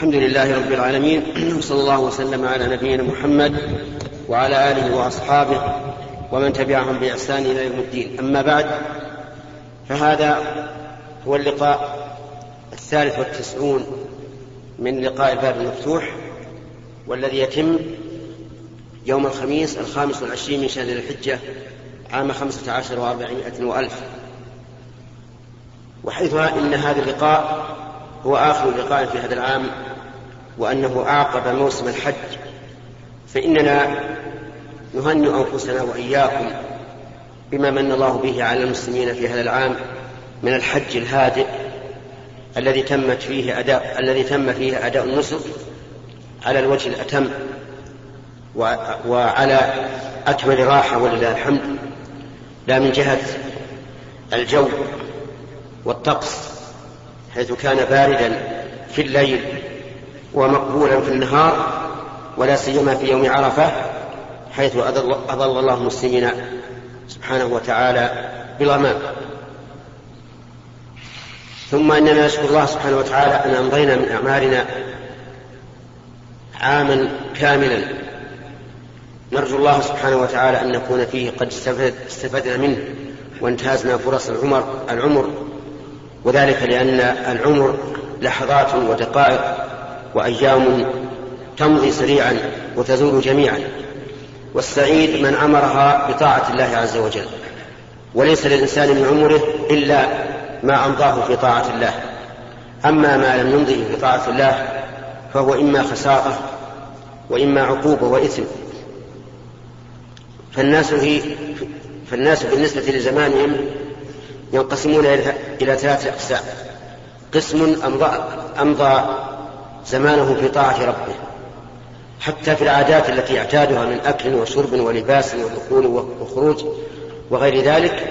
[0.00, 1.22] الحمد لله رب العالمين
[1.58, 3.56] وصلى الله وسلم على نبينا محمد
[4.28, 5.74] وعلى آله وأصحابه
[6.32, 8.18] ومن تبعهم بإحسان إلى يوم الدين.
[8.18, 8.66] أما بعد
[9.88, 10.38] فهذا
[11.26, 12.08] هو اللقاء
[12.72, 13.86] الثالث والتسعون
[14.78, 16.14] من لقاء الباب المفتوح
[17.06, 17.78] والذي يتم
[19.06, 21.38] يوم الخميس الخامس والعشرين من شهر الحجة
[22.12, 24.00] عام خمسة عشر وأربعمائة وألف.
[26.04, 27.70] وحيث إن هذا اللقاء
[28.26, 29.66] هو آخر لقاء في هذا العام
[30.58, 32.14] وأنه أعقب موسم الحج.
[33.34, 34.00] فإننا
[34.94, 36.50] نهنئ أنفسنا وإياكم
[37.50, 39.76] بما من الله به على المسلمين في هذا العام
[40.42, 41.46] من الحج الهادئ
[42.56, 45.40] الذي تمت فيه أداء الذي تم فيه أداء النسك
[46.46, 47.28] على الوجه الأتم
[49.06, 49.74] وعلى
[50.26, 51.60] أكمل راحة ولله الحمد.
[52.66, 53.20] لا من جهة
[54.32, 54.68] الجو
[55.84, 56.59] والطقس
[57.34, 58.38] حيث كان باردا
[58.92, 59.44] في الليل
[60.34, 61.80] ومقبولا في النهار
[62.36, 63.72] ولا سيما في يوم عرفة
[64.52, 64.76] حيث
[65.28, 66.30] أضل الله المسلمين
[67.08, 68.96] سبحانه وتعالى بالغمام.
[71.70, 74.66] ثم اننا نشكر الله سبحانه وتعالى أن أمضينا من أعمالنا
[76.60, 77.08] عاما
[77.40, 77.78] كاملا.
[79.32, 81.52] نرجو الله سبحانه وتعالى أن نكون فيه قد
[82.06, 82.78] استفدنا منه
[83.40, 85.30] وانتهزنا فرص العمر العمر.
[86.24, 87.00] وذلك لأن
[87.36, 87.74] العمر
[88.20, 89.40] لحظات ودقائق
[90.14, 90.86] وأيام
[91.56, 92.36] تمضي سريعا
[92.76, 93.58] وتزول جميعا.
[94.54, 97.26] والسعيد من عمرها بطاعة الله عز وجل.
[98.14, 99.40] وليس للإنسان من عمره
[99.70, 100.06] إلا
[100.62, 101.94] ما أمضاه في طاعة الله.
[102.84, 104.68] أما ما لم يمضه في طاعة الله
[105.34, 106.38] فهو إما خسارة
[107.30, 108.42] وإما عقوبة وإثم.
[110.52, 110.94] فالناس
[112.10, 113.56] فالناس بالنسبة لزمانهم
[114.52, 116.40] ينقسمون إلى ثلاثة أقسام.
[117.34, 118.10] قسم أمضى,
[118.60, 119.02] أمضى
[119.86, 121.14] زمانه في طاعة ربه
[122.20, 125.86] حتى في العادات التي اعتادها من أكل وشرب ولباس ودخول
[126.20, 126.64] وخروج
[127.30, 128.08] وغير ذلك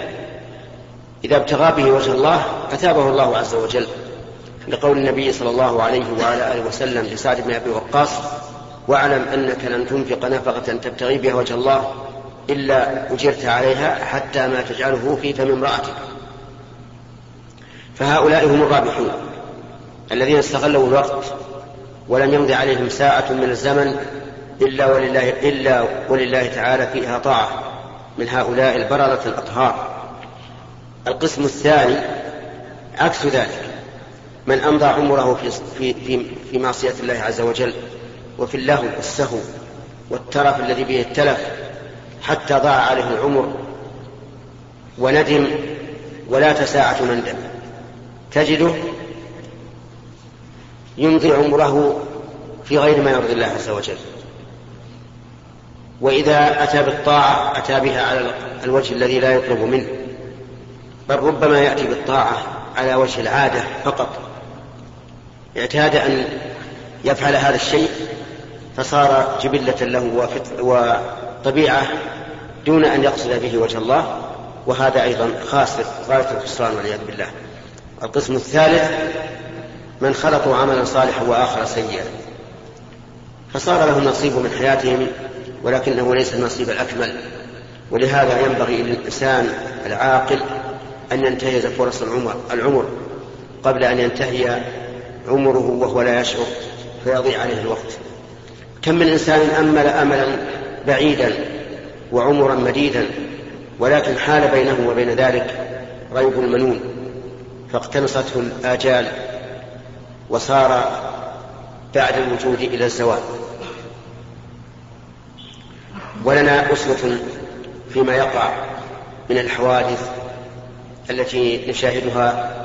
[1.25, 3.87] إذا ابتغى به وجه الله أثابه الله عز وجل.
[4.67, 8.09] لقول النبي صلى الله عليه وعلى آله وسلم لسعد بن أبي وقاص
[8.87, 11.91] واعلم أنك لن تنفق نفقة تبتغي بها وجه الله
[12.49, 15.93] إلا أجرت عليها حتى ما تجعله في فم امرأتك.
[17.99, 19.11] فهؤلاء هم الرابحون
[20.11, 21.25] الذين استغلوا الوقت
[22.07, 23.95] ولم يمضي عليهم ساعة من الزمن
[24.61, 27.49] إلا ولله إلا ولله تعالى فيها طاعة
[28.17, 29.89] من هؤلاء البررة الأطهار.
[31.07, 31.95] القسم الثاني
[32.99, 33.69] عكس ذلك
[34.47, 37.73] من أمضى عمره في, في, في, في معصية الله عز وجل
[38.39, 39.37] وفي اللهو والسهو
[40.09, 41.47] والترف الذي به التلف
[42.23, 43.53] حتى ضاع عليه العمر
[44.97, 45.47] وندم
[46.29, 47.58] ولا تساعة مندم
[48.31, 48.73] تجده
[50.97, 52.03] يمضي عمره
[52.65, 53.97] في غير ما يرضي الله عز وجل.
[56.01, 59.87] وإذا أتى بالطاعة أتى بها على الوجه الذي لا يطلب منه.
[61.09, 62.37] بل ربما يأتي بالطاعة
[62.75, 64.19] على وجه العادة فقط.
[65.57, 66.25] اعتاد أن
[67.05, 67.89] يفعل هذا الشيء
[68.77, 70.29] فصار جبلة له
[70.59, 71.87] وطبيعة
[72.65, 74.21] دون أن يقصد به وجه الله.
[74.67, 77.27] وهذا أيضا خاسر غاية الخسران والعياذ بالله.
[78.03, 78.91] القسم الثالث
[80.01, 82.03] من خلقوا عملا صالحا وآخر سيئا.
[83.53, 85.07] فصار لهم نصيب من حياتهم
[85.63, 87.15] ولكنه ليس النصيب الأكمل.
[87.91, 89.49] ولهذا ينبغي للإنسان
[89.85, 90.39] العاقل
[91.11, 92.85] أن ينتهز فرص العمر, العمر
[93.63, 94.61] قبل أن ينتهي
[95.27, 96.45] عمره وهو لا يشعر
[97.03, 97.97] فيضيع عليه الوقت.
[98.81, 100.25] كم من إنسان أمل أملا
[100.87, 101.33] بعيدا
[102.11, 103.05] وعمرا مديدا
[103.79, 105.67] ولكن حال بينه وبين ذلك
[106.15, 106.79] ريب المنون
[107.73, 109.11] فاقتنصته الآجال
[110.29, 111.01] وصار
[111.95, 113.19] بعد الوجود إلى الزوال
[116.23, 117.19] ولنا أسوة
[117.93, 118.51] فيما يقع
[119.29, 120.09] من الحوادث
[121.09, 122.55] التي نشاهدها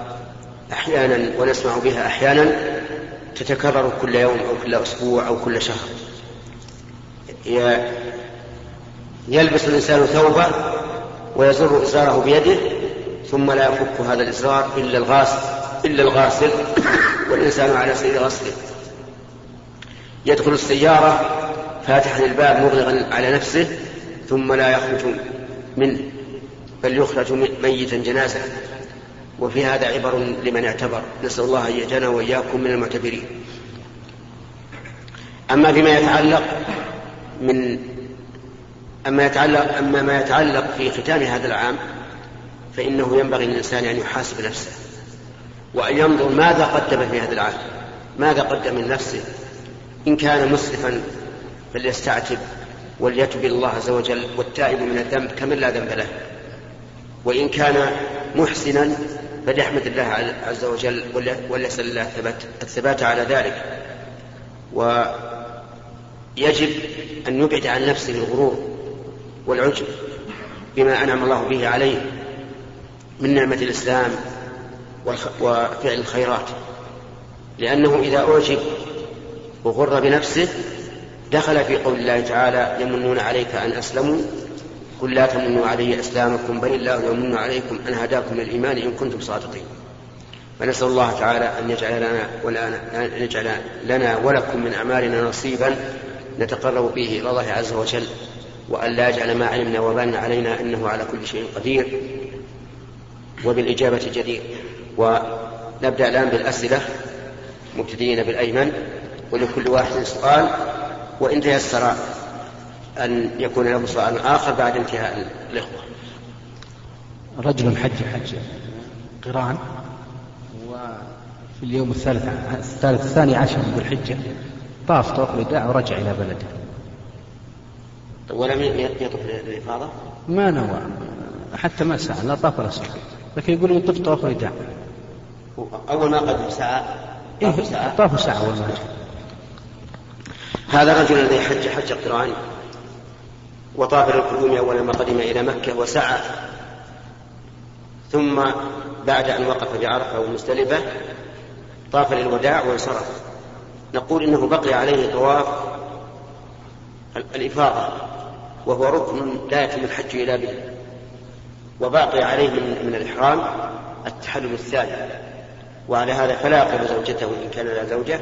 [0.72, 2.52] أحيانا ونسمع بها أحيانا
[3.34, 5.88] تتكرر كل يوم أو كل أسبوع أو كل شهر.
[9.28, 10.46] يلبس الإنسان ثوبه
[11.36, 12.56] ويزر إزاره بيده
[13.30, 15.38] ثم لا يفك هذا الازار إلا الغاسل
[15.84, 16.50] إلا الغاسل
[17.30, 18.52] والإنسان على سير غسله
[20.26, 21.40] يدخل السيارة
[21.86, 23.78] فاتحا الباب مغلقا على نفسه
[24.28, 25.00] ثم لا يخرج
[25.76, 25.98] منه
[26.82, 27.32] بل يخرج
[27.62, 28.40] ميتا جنازة.
[29.38, 31.02] وفي هذا عبر لمن اعتبر.
[31.24, 33.24] نسأل الله أن يجعلنا وإياكم من المعتبرين.
[35.50, 36.42] أما فيما يتعلق
[37.42, 37.78] من
[39.06, 41.76] أما يتعلق أما ما يتعلق في ختام هذا العام
[42.76, 44.70] فإنه ينبغي للإنسان أن يحاسب نفسه
[45.74, 47.54] وأن ينظر ماذا قدم في هذا العام
[48.18, 49.20] ماذا قدم من نفسه.
[50.06, 51.02] إن كان مسرفا
[51.74, 52.38] فليستعتب
[53.00, 56.06] وليتب الله عز وجل والتائب من الذنب كمن لا ذنب له.
[57.24, 57.90] وإن كان
[58.36, 58.96] محسنا
[59.46, 61.04] فليحمد الله عز وجل
[61.50, 62.08] وليسأل الله
[62.62, 63.82] الثبات على ذلك.
[64.72, 66.70] ويجب
[67.28, 68.76] أن يبعد عن نفسه الغرور
[69.46, 69.86] والعجب
[70.76, 72.13] بما أنعم الله به عليه.
[73.20, 74.10] من نعمة الإسلام
[75.40, 76.48] وفعل الخيرات.
[77.58, 78.58] لأنه إذا أعجب
[79.64, 80.48] وغر بنفسه
[81.32, 84.18] دخل في قول الله تعالى يمنون عليك أن أسلموا.
[85.00, 89.64] قل لا تمنوا علي إسلامكم بل الله يمن عليكم أن هداكم للإيمان إن كنتم صادقين.
[90.60, 93.50] فنسأل الله تعالى أن يجعل لنا ولا أن يجعل
[93.84, 95.76] لنا ولكم من أعمالنا نصيبا
[96.38, 98.06] نتقرب به إلى الله عز وجل
[98.68, 102.00] وأن لا يجعل ما علمنا وبالنا علينا إنه على كل شيء قدير.
[103.46, 104.42] وبالإجابة جدير
[104.96, 106.80] ونبدأ الآن بالأسئلة
[107.78, 108.72] مبتدئين بالأيمن
[109.32, 110.48] ولكل واحد سؤال.
[111.20, 111.92] وإن تيسر
[112.98, 115.80] أن يكون له سؤال آخر بعد انتهاء الإخوة.
[117.38, 118.34] رجل حج حج
[119.24, 119.56] قران
[120.68, 124.16] وفي اليوم الثالث الثالث الثاني عشر من الحجة
[124.88, 126.46] طاف طواف الوداع ورجع إلى بلده.
[128.30, 128.62] ولم
[129.00, 129.88] يطف الإفاضة؟
[130.28, 130.80] ما نوى
[131.56, 132.88] حتى ما سعى لا طاف ولا سعى
[133.36, 134.52] لكن يقول يطف طواف الوداع.
[135.90, 136.82] أول ما قدم سعى
[137.42, 138.68] طاف إيه طاف سعى أول ما
[140.68, 142.32] هذا الرجل الذي حج حج قران
[143.76, 146.18] وطاف للقدوم أول ما قدم إلى مكة وسعى
[148.12, 148.44] ثم
[149.06, 150.78] بعد أن وقف بعرفة ومزدلفة
[151.92, 153.22] طاف للوداع وانصرف.
[153.94, 155.46] نقول إنه بقي عليه طواف
[157.16, 157.92] الإفاضة
[158.66, 160.73] وهو ركن لا يتم الحج إلا به.
[161.80, 163.40] وباقي عليه من, من الإحرام
[164.06, 164.92] التحلل الثاني.
[165.88, 168.20] وعلى هذا فلا يقرب زوجته إن كان لا زوجة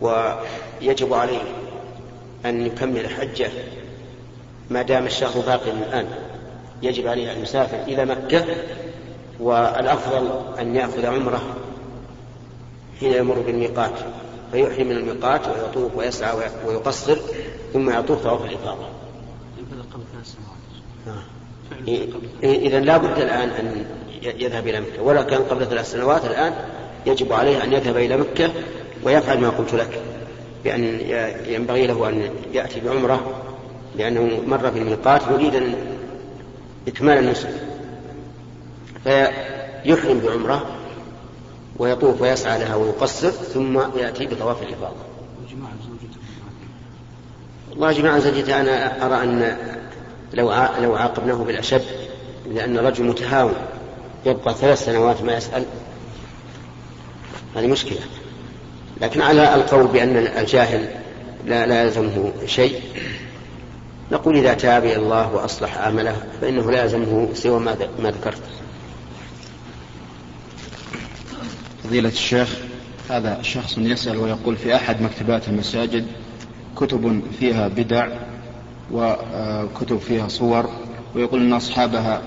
[0.00, 1.42] ويجب عليه
[2.46, 3.50] أن يكمل حجه
[4.70, 6.06] ما دام الشهر باقي الآن.
[6.82, 8.44] يجب عليه أن يسافر إلى مكة
[9.40, 11.42] والأفضل أن يأخذ عمرة
[13.00, 13.92] حين يمر بالميقات.
[14.52, 16.36] فيحرم من الميقات ويطوف ويسعى
[16.66, 17.16] ويقصر
[17.72, 18.86] ثم يطوف طواف الإفاضة.
[22.42, 23.84] إذا لا بد الآن أن
[24.22, 25.02] يذهب إلى مكة.
[25.02, 26.54] ولا كان قبل ثلاث سنوات الآن
[27.06, 28.50] يجب عليه أن يذهب إلى مكة
[29.02, 30.00] ويفعل ما قلت لك
[30.64, 31.00] بأن
[31.46, 33.42] ينبغي له أن يأتي بعمرة
[33.96, 35.74] لأنه مر في الميقات يريد أن
[36.88, 37.50] إكمال النسك
[39.04, 40.66] فيحرم بعمرة
[41.78, 44.96] ويطوف ويسعى لها ويقصر ثم يأتي بطواف الإفاضة.
[47.70, 49.56] والله جماعة زوجته أنا أرى أن
[50.34, 51.84] لو لو عاقبناه بالأشد
[52.50, 53.54] لأن رجل متهاون
[54.26, 55.64] يبقى ثلاث سنوات ما يسأل.
[57.56, 57.98] هذه مشكلة.
[59.00, 60.88] لكن على القول بأن الجاهل
[61.46, 62.80] لا, لا يلزمه شيء
[64.12, 68.42] نقول إذا تاب إلى الله وأصلح عمله فإنه لا يلزمه سوى ما, ما ذكرت.
[71.84, 72.48] فضيلة الشيخ
[73.10, 76.06] هذا شخص يسأل ويقول في أحد مكتبات المساجد
[76.76, 78.08] كتب فيها بدع
[78.92, 80.70] وكتب فيها صور
[81.14, 82.22] ويقول أن أصحابها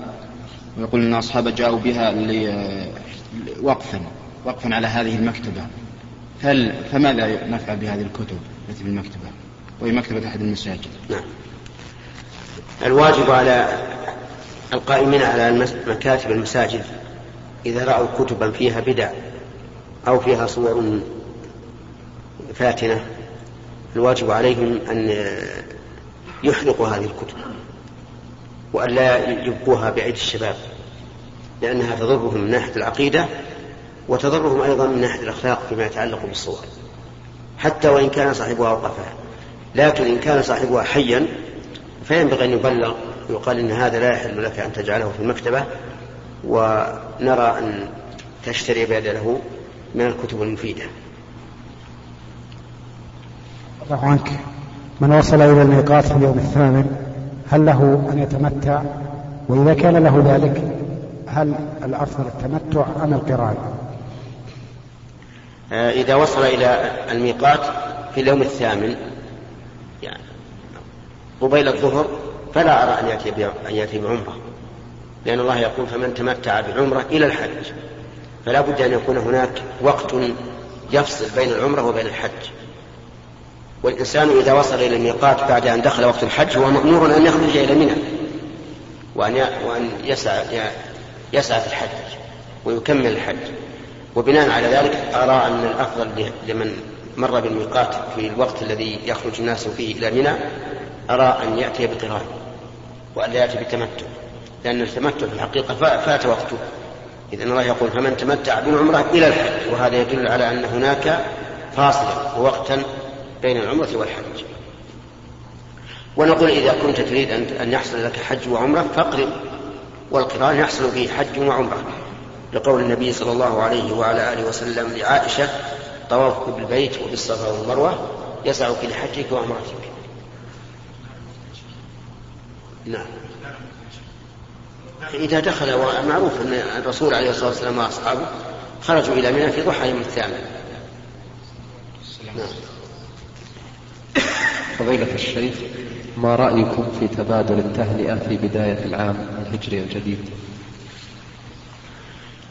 [0.78, 2.14] ويقول أن أصحابها جاءوا بها
[3.62, 4.00] وقفا
[4.44, 5.66] وقفا على هذه المكتبة.
[6.42, 9.28] هل فماذا نفعل بهذه الكتب التي في المكتبة؟
[9.80, 10.88] وهي مكتبة أحد المساجد.
[11.10, 11.24] نعم.
[12.86, 13.68] الواجب على
[14.72, 16.84] القائمين على مكاتب المساجد
[17.66, 19.10] إذا رأوا كتبا فيها بدع
[20.08, 21.00] أو فيها صور
[22.54, 23.04] فاتنة
[23.96, 25.24] الواجب عليهم أن
[26.42, 27.36] يحرقوا هذه الكتب
[28.72, 30.56] وأن لا يبقوها بعيد الشباب
[31.62, 33.26] لأنها تضرهم من ناحية العقيدة
[34.08, 36.64] وتضرهم أيضا من ناحية الأخلاق فيما يتعلق بالصور
[37.58, 39.12] حتى وإن كان صاحبها وقفها
[39.74, 41.26] لكن إن كان صاحبها حيا
[42.04, 42.94] فينبغي أن يبلغ
[43.28, 45.64] ويقال إن هذا لا يحل لك أن تجعله في المكتبة
[46.44, 47.88] ونرى أن
[48.44, 49.40] تشتري بدله
[49.94, 50.84] من الكتب المفيدة.
[53.86, 54.30] الله عنك.
[55.00, 56.86] من وصل إلى الميقات في اليوم الثامن
[57.50, 58.82] هل له أن يتمتع؟
[59.48, 60.62] وإذا كان له ذلك
[61.26, 63.56] هل الأفضل التمتع أم القران؟
[65.72, 67.60] آه، إذا وصل إلى الميقات
[68.14, 68.96] في اليوم الثامن
[70.02, 70.22] يعني
[71.40, 72.06] قبيل الظهر
[72.54, 74.36] فلا أرى أن يأتي أن يأتي بعمرة.
[75.26, 77.72] لأن الله يقول فمن تمتع بعمرة إلى الحج.
[78.46, 80.14] فلا بد أن يكون هناك وقت
[80.92, 82.50] يفصل بين العمرة وبين الحج.
[83.82, 87.74] والإنسان إذا وصل إلى الميقات بعد أن دخل وقت الحج هو مأمور أن يخرج إلى
[87.74, 87.94] منى
[89.16, 89.34] وأن
[89.66, 90.44] وأن يسعى
[91.32, 91.88] يسعى في الحج
[92.64, 93.36] ويكمل الحج.
[94.16, 96.76] وبناء على ذلك أرى أن الأفضل لمن
[97.16, 100.34] مر بالميقات في الوقت الذي يخرج الناس فيه إلى منى
[101.10, 102.26] أرى أن يأتي بقران
[103.16, 104.06] وأن لا يأتي بالتمتع
[104.64, 106.56] لأن التمتع في الحقيقة فات وقته.
[107.32, 109.72] إذا الله يقول فمن تمتع بالعمرة إلى الحج.
[109.72, 111.24] وهذا يدل على أن هناك
[111.76, 112.82] فاصلا ووقتا
[113.42, 114.44] بين العمرة والحج.
[116.16, 117.30] ونقول إذا كنت تريد
[117.60, 119.30] أن يحصل لك حج وعمرة فاقرن
[120.10, 121.82] والقران يحصل فيه حج وعمرة.
[122.52, 125.48] لقول النبي صلى الله عليه وعلى آله وسلم لعائشة
[126.10, 128.10] طوافك بالبيت وبالصفا والمروة
[128.44, 129.88] يسعك لحجك وعمرتك.
[132.86, 133.06] نعم.
[135.14, 135.78] إذا دخل
[136.08, 138.26] معروف أن الرسول عليه الصلاة والسلام وأصحابه
[138.82, 140.44] خرجوا إلى منى في ضحى يوم الثامن
[142.36, 142.46] نعم.
[144.78, 145.54] فضيلة الشيخ
[146.16, 149.16] ما رأيكم في تبادل التهنئة في بداية العام
[149.46, 150.18] الهجري الجديد؟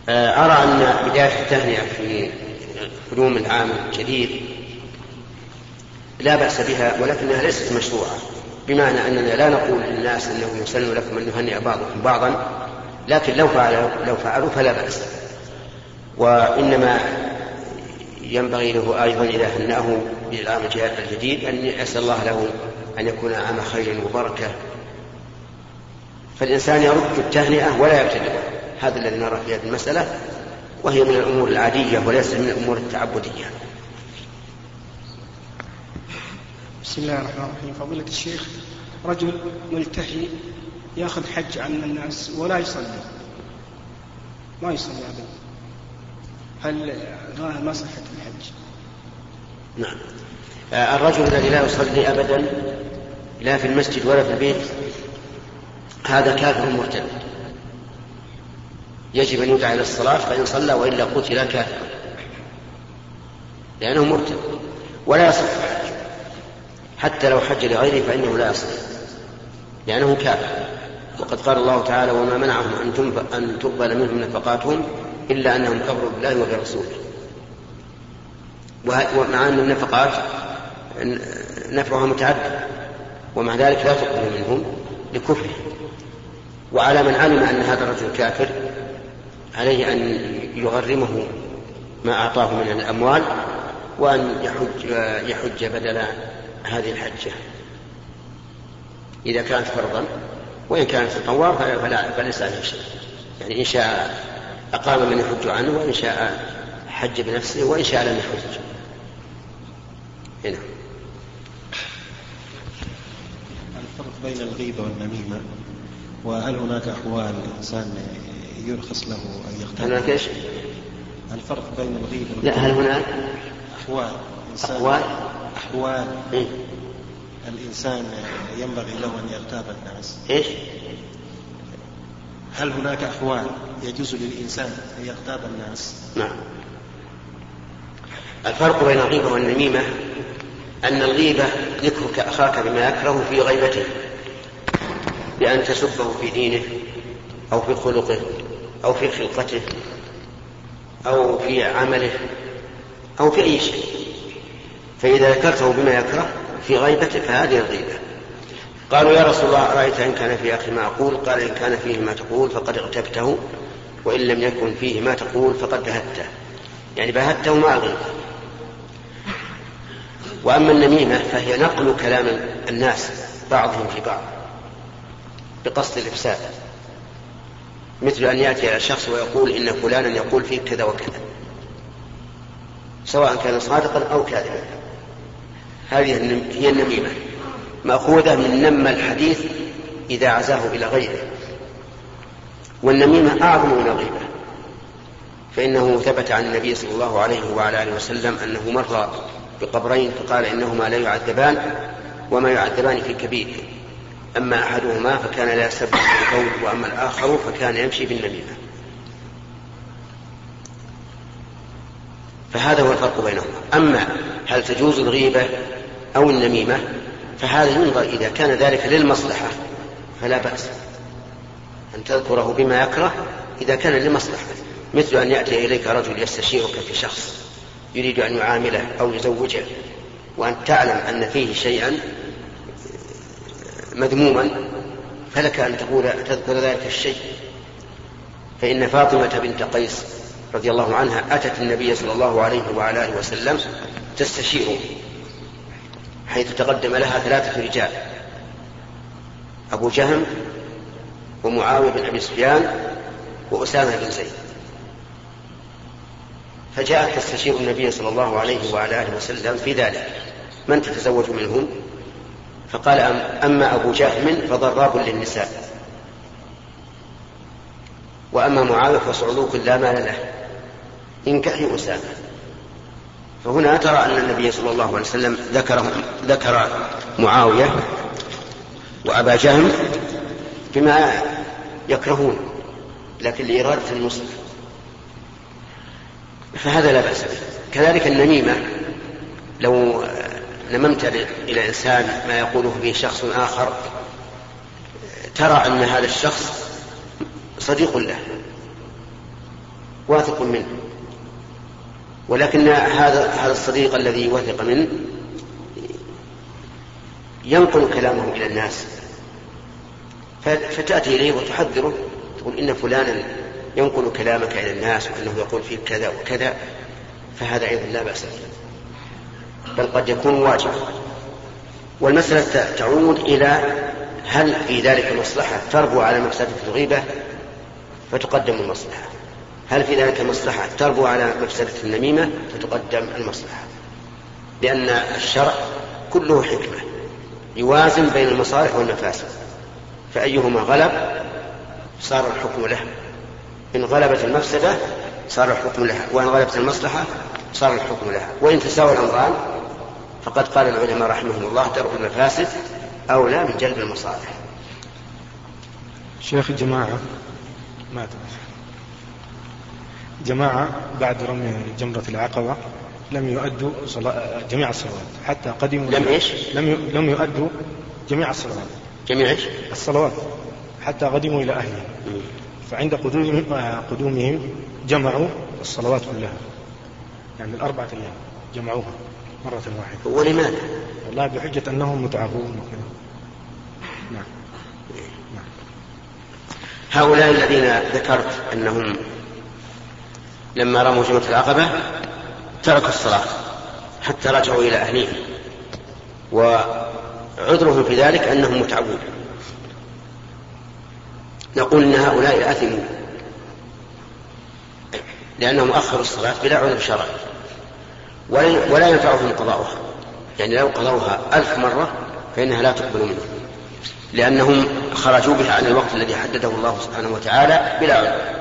[0.09, 2.29] آه، أرى أن بداية التهنئة في
[3.11, 4.29] قدوم العام الجديد
[6.19, 8.17] لا بأس بها ولكنها ليست مشروعة
[8.67, 12.47] بمعنى أننا لا نقول للناس أنه يسن لكم أن يهنئ بعضكم بعضا
[13.07, 15.01] لكن لو فعلوا لو فعلوا فلا بأس.
[16.17, 16.99] وإنما
[18.31, 22.47] ينبغي له أيضا إذا هنأه بالعام الجديد أن يسأل الله له
[22.99, 24.51] أن يكون عام خير وبركة.
[26.39, 28.31] فالإنسان يرد التهنئة ولا يبتدئ.
[28.79, 30.19] هذا الذي نرى في هذه المسألة
[30.83, 33.51] وهي من الأمور العادية وليس من الأمور التعبدية.
[36.83, 37.73] بسم الله الرحمن الرحيم.
[37.79, 38.47] فضيلة الشيخ
[39.05, 39.39] رجل
[39.71, 40.27] ملتحي
[40.97, 42.99] يأخذ حج عن الناس ولا يصلي.
[44.61, 45.46] ما يصلي أبدا؟
[46.63, 46.93] هل
[47.63, 48.51] ما صحة الحج؟
[49.77, 49.97] نعم.
[50.73, 52.45] آه، الرجل الذي لا يصلي أبدا
[53.41, 54.61] لا في المسجد ولا في البيت
[56.07, 57.03] هذا كافر مرتد.
[59.13, 61.87] يجب أن يدعى إلى الصلاة فإن صلى وإلا قتل كافرا.
[63.81, 64.37] لأنه مرتد.
[65.05, 65.93] ولا يصح الحج.
[66.97, 68.67] حتى لو حج لغيره فإنه لا يصح.
[69.87, 70.67] لأنه كافر.
[71.19, 72.93] وقد قال الله تعالى وما منعهم
[73.33, 74.83] أن, تقبل منهم نفقاتهم
[75.31, 76.91] إلا أنهم كفروا بالله وبرسوله
[79.17, 80.09] ومع أن النفقات
[81.71, 82.59] نفعها متعدد
[83.35, 84.63] ومع ذلك لا تقبل منهم
[85.13, 85.55] لكفره.
[86.73, 88.47] وعلى من علم أن هذا الرجل كافر
[89.55, 90.19] عليه أن
[90.55, 91.23] يغرمه
[92.05, 93.23] ما أعطاه من الأموال
[93.99, 94.89] وأن يحج,
[95.29, 96.01] يحج بدل
[96.63, 97.31] هذه الحجة.
[99.25, 100.03] إذا كانت فرضا
[100.69, 101.55] وإن كانت تطوع
[102.17, 102.79] فليس عليه شيء.
[103.41, 104.19] يعني إن شاء
[104.73, 106.47] أقام من يحج عنه وإن شاء
[106.87, 108.59] حج بنفسه وإن شاء لم يحج.
[110.45, 110.57] هنا.
[113.79, 115.41] الفرق بين الغيبة والنميمة
[116.23, 117.95] وهل هناك أحوال الإنسان
[118.65, 120.21] يرخص له أن يغتاب؟ هناك إيش؟
[121.33, 123.05] الفرق بين الغيبة لا هل هناك؟
[123.81, 124.11] أحوال
[124.63, 125.01] أحوال
[125.57, 126.45] أحوال إيه؟
[127.47, 128.05] الإنسان
[128.57, 130.17] ينبغي له أن يغتاب الناس.
[130.29, 130.45] إيش؟
[132.57, 133.45] هل هناك أحوال
[133.83, 136.35] يجوز للإنسان أن يغتاب الناس؟ نعم.
[138.45, 139.81] الفرق بين الغيبة والنميمة
[140.83, 141.43] أن الغيبة
[141.81, 143.83] ذكرك أخاك بما يكره في غيبته
[145.39, 146.63] بأن تسبه في دينه
[147.53, 148.19] أو في خلقه
[148.83, 149.61] أو في خلقته
[151.05, 152.11] أو في عمله
[153.19, 153.85] أو في أي شيء.
[155.01, 156.29] فإذا ذكرته بما يكره
[156.67, 157.99] في غيبته فهذه الغيبة.
[158.91, 161.97] قالوا يا رسول الله أرأيت إن كان في أخي ما أقول؟ قال إن كان فيه
[161.97, 163.37] ما تقول فقد اغتبته
[164.05, 166.25] وإن لم يكن فيه ما تقول فقد بهته.
[166.97, 168.05] يعني بهته مع الغيبة
[170.43, 172.25] وأما النميمة فهي نقل كلام
[172.69, 173.11] الناس
[173.51, 174.21] بعضهم في بعض
[175.65, 176.37] بقصد الإفساد.
[178.01, 181.19] مثل أن يأتي على شخص ويقول إن فلانا يقول فيك كذا وكذا.
[183.05, 184.61] سواء كان صادقا أو كاذبا.
[185.89, 187.09] هذه هي النميمة.
[187.87, 189.39] مأخوذة من نم الحديث
[190.09, 191.19] إذا عزاه إلى غيره
[192.83, 194.19] والنميمة أعظم من الغيبة
[195.55, 199.09] فإنه ثبت عن النبي صلى الله عليه وعلى آله وسلم أنه مر
[199.61, 201.75] بقبرين فقال إنهما لا يعذبان
[202.31, 203.47] وما يعذبان في كبير
[204.37, 208.57] أما أحدهما فكان لا يسبح بالقول وأما الآخر فكان يمشي بالنميمة.
[212.53, 213.57] فهذا هو الفرق بينهما.
[213.73, 214.07] أما
[214.47, 215.45] هل تجوز الغيبة
[216.15, 216.79] أو النميمة؟
[217.41, 219.47] فهذا ينظر إذا كان ذلك للمصلحة
[220.21, 220.65] فلا بأس.
[221.95, 223.13] أن تذكره بما يكره
[223.61, 224.45] إذا كان لمصلحة
[224.93, 227.33] مثل أن يأتي إليك رجل يستشيرك في شخص
[227.95, 229.63] يريد أن يعامله أو يزوجه
[230.37, 231.99] وأن تعلم أن فيه شيئا
[233.95, 234.49] مذموما
[235.35, 237.17] فلك أن تقول تذكر ذلك الشيء.
[238.61, 240.03] فإن فاطمة بنت قيس
[240.53, 243.59] رضي الله عنها أتت النبي صلى الله عليه وعلى آله وسلم
[244.17, 244.77] تستشيره.
[246.27, 247.89] حيث تقدم لها ثلاثة رجال.
[249.71, 250.25] أبو جهم
[251.43, 252.91] ومعاوية بن أبي سفيان
[253.51, 254.31] وأسامة بن زيد.
[256.75, 260.07] فجاءت تستشير النبي صلى الله عليه وعلى آله وسلم في ذلك.
[260.67, 261.67] من تتزوج منهم؟
[262.71, 262.99] فقال
[263.43, 265.69] أما أبو جهم فضراب للنساء.
[268.33, 270.15] وأما معاوية فصعلوك لا مال له.
[271.27, 272.26] انكحي أسامة.
[273.47, 275.85] فهنا ترى أن النبي صلى الله عليه وسلم ذكر
[276.25, 276.69] ذكر
[277.19, 277.75] معاوية
[279.05, 279.71] وأبا جهم
[280.75, 281.21] بما
[281.89, 282.37] يكرهون
[283.21, 284.23] لكن لإرادة النصح
[286.53, 287.37] فهذا لا بأس به.
[287.73, 288.55] كذلك النميمة
[289.59, 290.03] لو
[290.71, 291.05] نممت
[291.47, 293.73] إلى إنسان ما يقوله به شخص آخر
[295.35, 296.51] ترى أن هذا الشخص
[297.59, 298.19] صديق له
[300.07, 300.67] واثق منه.
[302.29, 304.87] ولكن هذا هذا الصديق الذي وثق منه
[307.45, 308.85] ينقل كلامه إلى الناس.
[310.45, 311.93] فتأتي إليه وتحذره
[312.39, 313.23] تقول إن فلانا
[313.75, 316.53] ينقل كلامك إلى الناس وأنه يقول فيك كذا وكذا
[317.39, 318.57] فهذا أيضا لا بأس به.
[319.77, 320.87] بل قد يكون واجبا
[322.01, 323.61] والمسألة تعود إلى
[324.27, 327.03] هل في ذلك مصلحة تربو على مفسدة الغيبة؟
[328.11, 329.09] فتقدم المصلحة.
[329.69, 333.63] هل في ذلك مصلحة تربو على مفسدة النميمة فتقدم المصلحة؟
[334.61, 335.53] لأن الشرع
[336.09, 336.77] كله حكمة
[337.55, 339.27] يوازن بين المصالح والمفاسد.
[340.13, 340.91] فأيهما غلب
[342.01, 342.79] صار الحكم له.
[343.75, 344.75] إن غلبت المفسدة
[345.29, 346.07] صار الحكم لها.
[346.13, 347.03] وإن غلبت المصلحة
[347.53, 348.29] صار الحكم لها.
[348.41, 349.33] وإن تساوى الأمران
[350.25, 352.47] فقد قال العلماء رحمهم الله درء المفاسد
[353.09, 354.33] أولى من جلب المصالح.
[356.21, 356.99] شيخ الجماعة
[357.93, 358.09] مات
[360.25, 360.69] جماعة
[361.01, 362.55] بعد رمي جمرة العقبة
[363.11, 363.71] لم يؤدوا
[364.51, 365.07] جميع الصلوات.
[365.25, 367.47] حتى قدموا لم إيش؟ لم لم يؤدوا
[368.09, 368.67] جميع الصلوات.
[369.07, 370.11] جميع إيش؟ الصلوات.
[370.81, 371.85] حتى قدموا إلى أهلهم.
[372.71, 374.49] فعند قدومهم, آه، قدومهم
[374.87, 375.27] جمعوا
[375.61, 376.33] الصلوات كلها.
[377.39, 378.13] يعني الأربعة أيام
[378.55, 378.91] جمعوها
[379.45, 380.17] مرة واحدة.
[380.17, 380.57] ولماذا؟
[381.07, 382.87] والله بحجة أنهم متعبون وكذا.
[384.11, 384.23] نعم.
[385.35, 385.45] نعم.
[386.91, 388.95] هؤلاء الذين ذكرت أنهم
[390.57, 391.67] لما رموا جمرة العقبة
[392.63, 393.23] تركوا الصلاة
[394.01, 395.15] حتى رجعوا إلى أهليهم.
[396.31, 398.99] وعذرهم في ذلك أنهم متعبون.
[401.57, 402.83] نقول إن هؤلاء اثموا
[405.39, 407.07] لأنهم أخروا الصلاه بلا عذر شرعي.
[408.71, 409.77] ولا ينفعهم قضاؤها.
[410.39, 411.91] يعني لو قضوها ألف مرة
[412.35, 413.27] فإنها لا تقبل منهم
[414.13, 418.36] لأنهم خرجوا بها عن الوقت الذي حدده الله سبحانه وتعالى بلا عذر.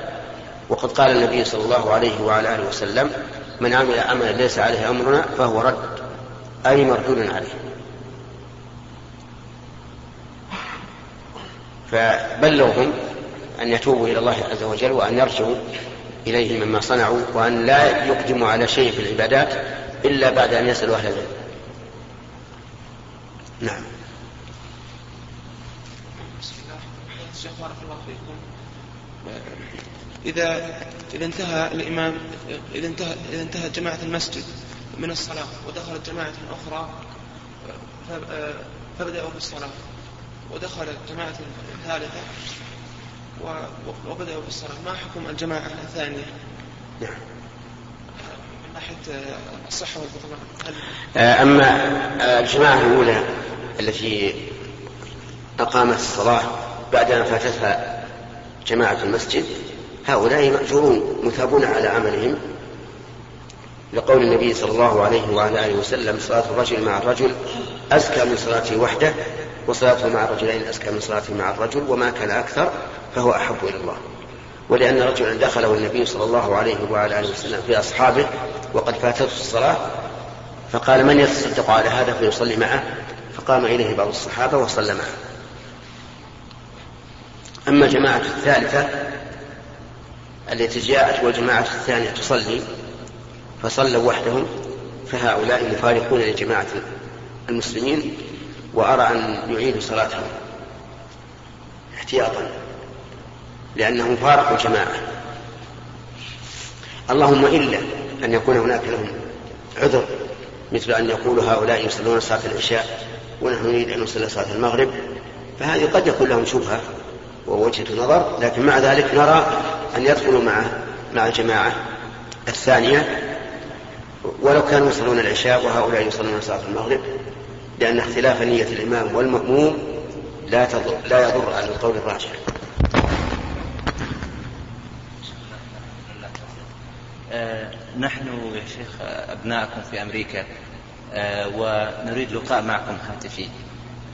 [0.68, 3.10] وقد قال النبي صلى الله عليه وعلى آله وسلم
[3.60, 6.00] من عمل عملا ليس عليه أمرنا فهو رد.
[6.66, 7.54] أي مردود عليه.
[11.90, 12.92] فبلغهم
[13.62, 15.56] أن يتوبوا إلى الله عز وجل وأن يرجعوا
[16.26, 19.48] إليه مما صنعوا وأن لا يقدموا على شيء في العبادات
[20.04, 21.26] إلا بعد أن يسألوا أهل العلم.
[23.60, 23.82] نعم.
[27.60, 28.36] بارك الله فيكم.
[30.26, 30.76] إذا
[31.14, 32.14] إذا انتهى الإمام
[32.74, 34.44] إذا انتهى إذا انتهى جماعة المسجد
[34.98, 36.90] من الصلاة ودخلت جماعة أخرى
[38.98, 39.68] فبدأوا في الصلاة
[40.52, 41.34] ودخلت جماعة
[41.86, 42.20] ثالثة
[44.08, 44.74] وبدأوا بالصلاة.
[44.84, 46.24] ما حكم الجماعة الثانية؟
[47.00, 47.14] نعم.
[48.64, 49.24] من ناحية
[49.68, 50.38] الصحة والبطلان
[51.16, 53.24] آه، أما الجماعة الأولى
[53.80, 54.34] التي
[55.60, 56.42] أقامت الصلاة
[56.92, 58.04] بعد أن فاتتها
[58.66, 59.44] جماعة المسجد
[60.08, 62.36] هؤلاء مأجورون مثابون على عملهم.
[63.92, 67.32] لقول النبي صلى الله عليه وعلى آله وسلم صلاة الرجل مع الرجل
[67.92, 69.14] أزكى من صلاته وحده
[69.66, 72.70] وصلاته مع الرجلين أزكى من صلاته مع الرجل وما كان أكثر
[73.14, 73.96] فهو أحب إلى الله.
[74.68, 78.26] ولأن رجلا دخله النبي صلى الله عليه وعلى آله وسلم في أصحابه
[78.74, 79.76] وقد فاتته الصلاة
[80.72, 82.82] فقال من يتصدق على هذا فيصلي معه؟
[83.36, 85.16] فقام إليه بعض الصحابة وصلى معه.
[87.68, 89.05] أما الجماعة الثالثة
[90.52, 92.60] التي جاءت والجماعة الثانية تصلي
[93.62, 94.46] فصلوا وحدهم
[95.12, 96.66] فهؤلاء مفارقون لجماعة
[97.48, 98.16] المسلمين
[98.74, 100.26] وأرى أن يعيدوا صلاتهم
[101.96, 102.50] احتياطا
[103.76, 104.94] لأنهم فارقوا الجماعة.
[107.10, 107.78] اللهم إلا
[108.24, 109.08] أن يكون هناك لهم
[109.76, 110.04] عذر
[110.72, 113.06] مثل أن يقول هؤلاء يصلون صلاة العشاء
[113.42, 114.90] ونحن نريد أن نصلي صلاة المغرب
[115.60, 116.80] فهذه قد يكون لهم شبهة
[117.46, 119.46] ووجهة نظر لكن مع ذلك نرى
[119.96, 120.62] أن يدخلوا مع
[121.14, 121.72] مع الجماعة
[122.48, 123.22] الثانية
[124.42, 127.00] ولو كانوا يصلون العشاء وهؤلاء يصلون صلاة المغرب
[127.80, 129.78] لأن اختلاف نية الإمام والمأموم
[130.48, 132.28] لا تضر لا يضر على القول الراجح.
[137.32, 138.88] آه، نحن يا شيخ
[139.28, 140.44] أبناءكم في أمريكا
[141.12, 143.48] آه، ونريد لقاء معكم هاتفي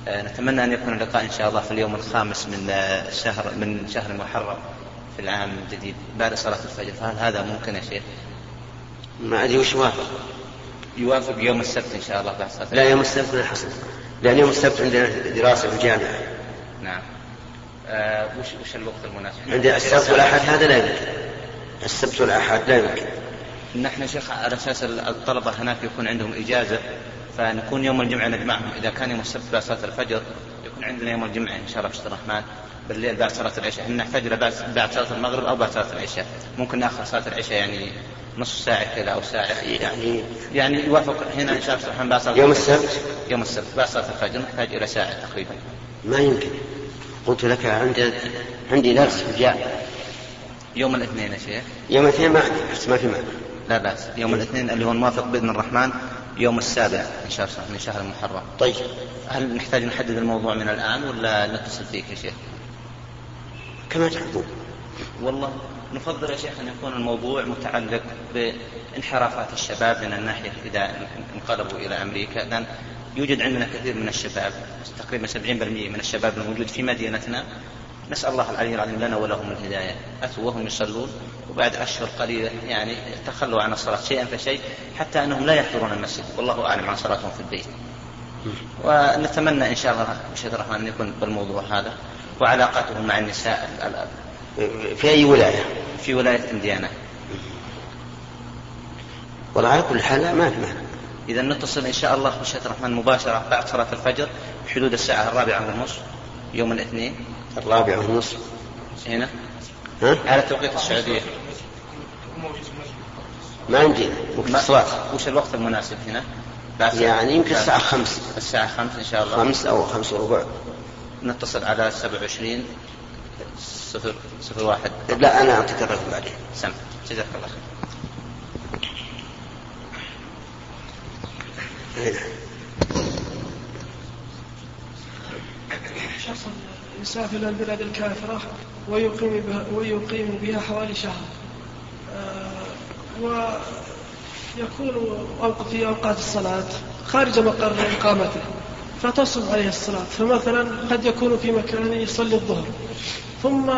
[0.09, 2.73] آه، نتمنى أن يكون اللقاء إن شاء الله في اليوم الخامس من
[3.25, 4.57] شهر من شهر محرم
[5.17, 8.03] في العام الجديد بعد صلاة الفجر فهل هذا ممكن يا شيخ؟
[9.21, 10.11] ما أدري وش يوافق.
[10.97, 13.67] يوافق يوم السبت إن شاء الله بعد صلاة لا يوم السبت لا حصل.
[14.23, 16.21] لأن يوم السبت عندنا دراسة في الجامعة.
[16.83, 17.03] نعم.
[17.89, 21.07] آه وش وش الوقت المناسب؟ عندنا السبت والأحد هذا لا يمكن.
[21.85, 23.07] السبت والأحد لا يمكن.
[23.83, 26.79] نحن شيخ على أساس الطلبة هناك يكون عندهم إجازة
[27.39, 28.71] فنكون يوم الجمعة نجمعهم.
[28.79, 30.23] إذا كان يوم السبت بعد صلاة الفجر
[30.85, 32.43] عندنا يوم الجمعة إن شاء الله باذن الرحمن
[32.89, 33.85] بالليل بعد صلاة العشاء.
[33.85, 36.27] إحنا نحتاج بعد بعد صلاة المغرب أو بعد صلاة العشاء.
[36.59, 37.89] ممكن ناخر صلاة العشاء يعني
[38.39, 39.47] نصف ساعة كذا أو ساعة.
[39.63, 40.23] يعني
[40.55, 44.09] يعني يوافق هنا إن شاء الله سبحانه بعد صلاة يوم السبت؟ يوم السبت بعد صلاة
[44.09, 45.55] الفجر نحتاج إلى ساعة تقريبا.
[46.05, 46.51] ما يمكن.
[47.27, 48.13] قلت لك عندي
[48.73, 49.73] عندي درس في الجامعة.
[50.77, 51.63] يوم الاثنين يا شيخ.
[51.91, 53.25] يوم الاثنين ما عندي بس ما في مانع.
[53.69, 54.09] لا بأس.
[54.17, 55.93] يوم الاثنين اللي هو الموافق بإذن الرحمن
[56.37, 58.43] يوم السابع شاء الله من شهر المحرم.
[58.59, 58.75] طيب.
[59.29, 62.35] هل نحتاج نحدد الموضوع من الآن ولا نتصل فيك يا شيخ؟
[63.91, 64.45] كما تحبون.
[65.23, 65.53] والله
[65.93, 68.03] نفضل يا شيخ أن يكون الموضوع متعلق
[68.35, 70.91] بانحرافات الشباب من الناحية إذا
[71.35, 72.39] انقلبوا إلى أمريكا.
[72.39, 72.67] لأن
[73.17, 74.53] يوجد عندنا كثير من الشباب
[74.99, 75.37] تقريبا 70%
[75.89, 77.45] من الشباب الموجود في مدينتنا
[78.13, 79.95] نسأل الله العلي العظيم لنا ولهم الهداية.
[80.23, 81.09] أتوا وهم يصلون
[81.51, 82.97] وبعد أشهر قليلة يعني
[83.27, 84.61] تخلوا عن الصلاة شيئا فشيء
[84.99, 86.25] حتى أنهم لا يحضرون المسجد.
[86.37, 87.67] والله أعلم عن صلاتهم في البيت.
[88.85, 91.93] ونتمنى إن شاء الله بشهد الرحمن أن يكون بالموضوع هذا
[92.41, 93.71] وعلاقته مع النساء
[94.97, 95.65] في أي ولاية؟
[96.03, 96.89] في ولاية إنديانا.
[99.55, 100.81] والله على كل حال ما في مانع.
[101.29, 104.29] إذا نتصل إن شاء الله بشهد الرحمن مباشرة بعد صلاة الفجر
[104.67, 106.01] بحدود الساعة الرابعة ونصف
[106.55, 107.15] يوم الاثنين.
[107.57, 108.37] الرابعة ونصف
[109.07, 109.29] هنا.
[110.03, 111.21] ها؟ على توقيت السعودية.
[113.69, 115.15] ما عندنا وقت الصلاة.
[115.15, 116.23] وش الوقت المناسب هنا؟
[116.81, 118.21] يعني يمكن الساعة خمس.
[118.37, 119.37] الساعة خمس إن شاء الله.
[119.37, 120.45] خمس أو خمس وربع.
[121.23, 122.65] نتصل على سبعة وعشرين
[123.93, 124.91] صفر صفر واحد.
[125.09, 126.33] لا أنا أعطيك الرقم بعدين.
[126.55, 126.73] سم
[127.11, 127.49] جزاك الله
[131.95, 132.21] خير.
[136.19, 136.47] شخص
[137.03, 138.41] يسافر إلى البلاد الكافرة
[138.89, 141.23] ويقيم بها, ويقيم بها حوالي شهر.
[142.17, 142.51] آه،
[144.59, 144.95] ويكون
[145.71, 146.65] في أوقات الصلاة
[147.07, 148.41] خارج مقر إقامته
[149.03, 150.05] فتصل عليه الصلاة.
[150.19, 152.65] فمثلا قد يكون في مكان يصلي الظهر
[153.43, 153.73] ثم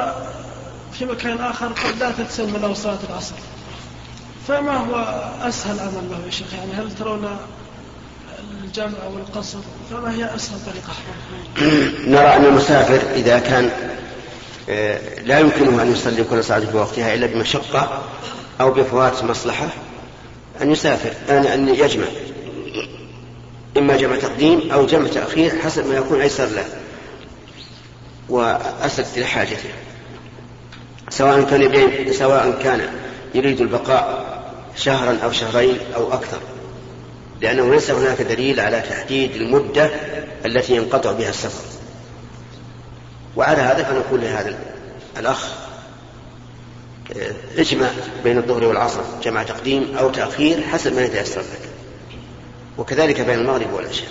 [0.93, 3.35] في مكان آخر قد لا تتسمى له صلاة العصر.
[4.49, 4.95] فما هو
[5.49, 7.37] أسهل أمل له يا شيخ؟ يعني هل ترون
[8.65, 9.59] الجمع أو القصر
[9.91, 10.93] فما هي أسهل طريقة؟
[12.13, 13.71] نرى أن المسافر إذا كان
[14.69, 18.03] آه، لا يمكنه أن يصلي كل صلاة في وقتها إلا بمشقة
[18.61, 19.69] أو بفوات مصلحة
[20.63, 22.07] أن يسافر أن يجمع.
[23.77, 26.65] إما جمع تقديم أو جمع تأخير حسب ما يكون أيسر له
[28.29, 29.71] وأسد لحاجته
[31.09, 32.81] سواء كان سواء كان
[33.35, 34.25] يريد البقاء
[34.77, 36.39] شهرا أو شهرين أو أكثر.
[37.41, 39.91] لأنه ليس هناك دليل على تحديد المدة
[40.45, 41.65] التي ينقطع بها السفر.
[43.37, 44.59] وعلى هذا فنقول لهذا
[45.19, 45.49] الأخ
[47.17, 47.89] آه، اجمع
[48.25, 51.69] بين الظهر والعصر جمع تقديم أو تأخير حسب ما يتيسر لك
[52.79, 54.09] وكذلك بين المغرب والعشاء.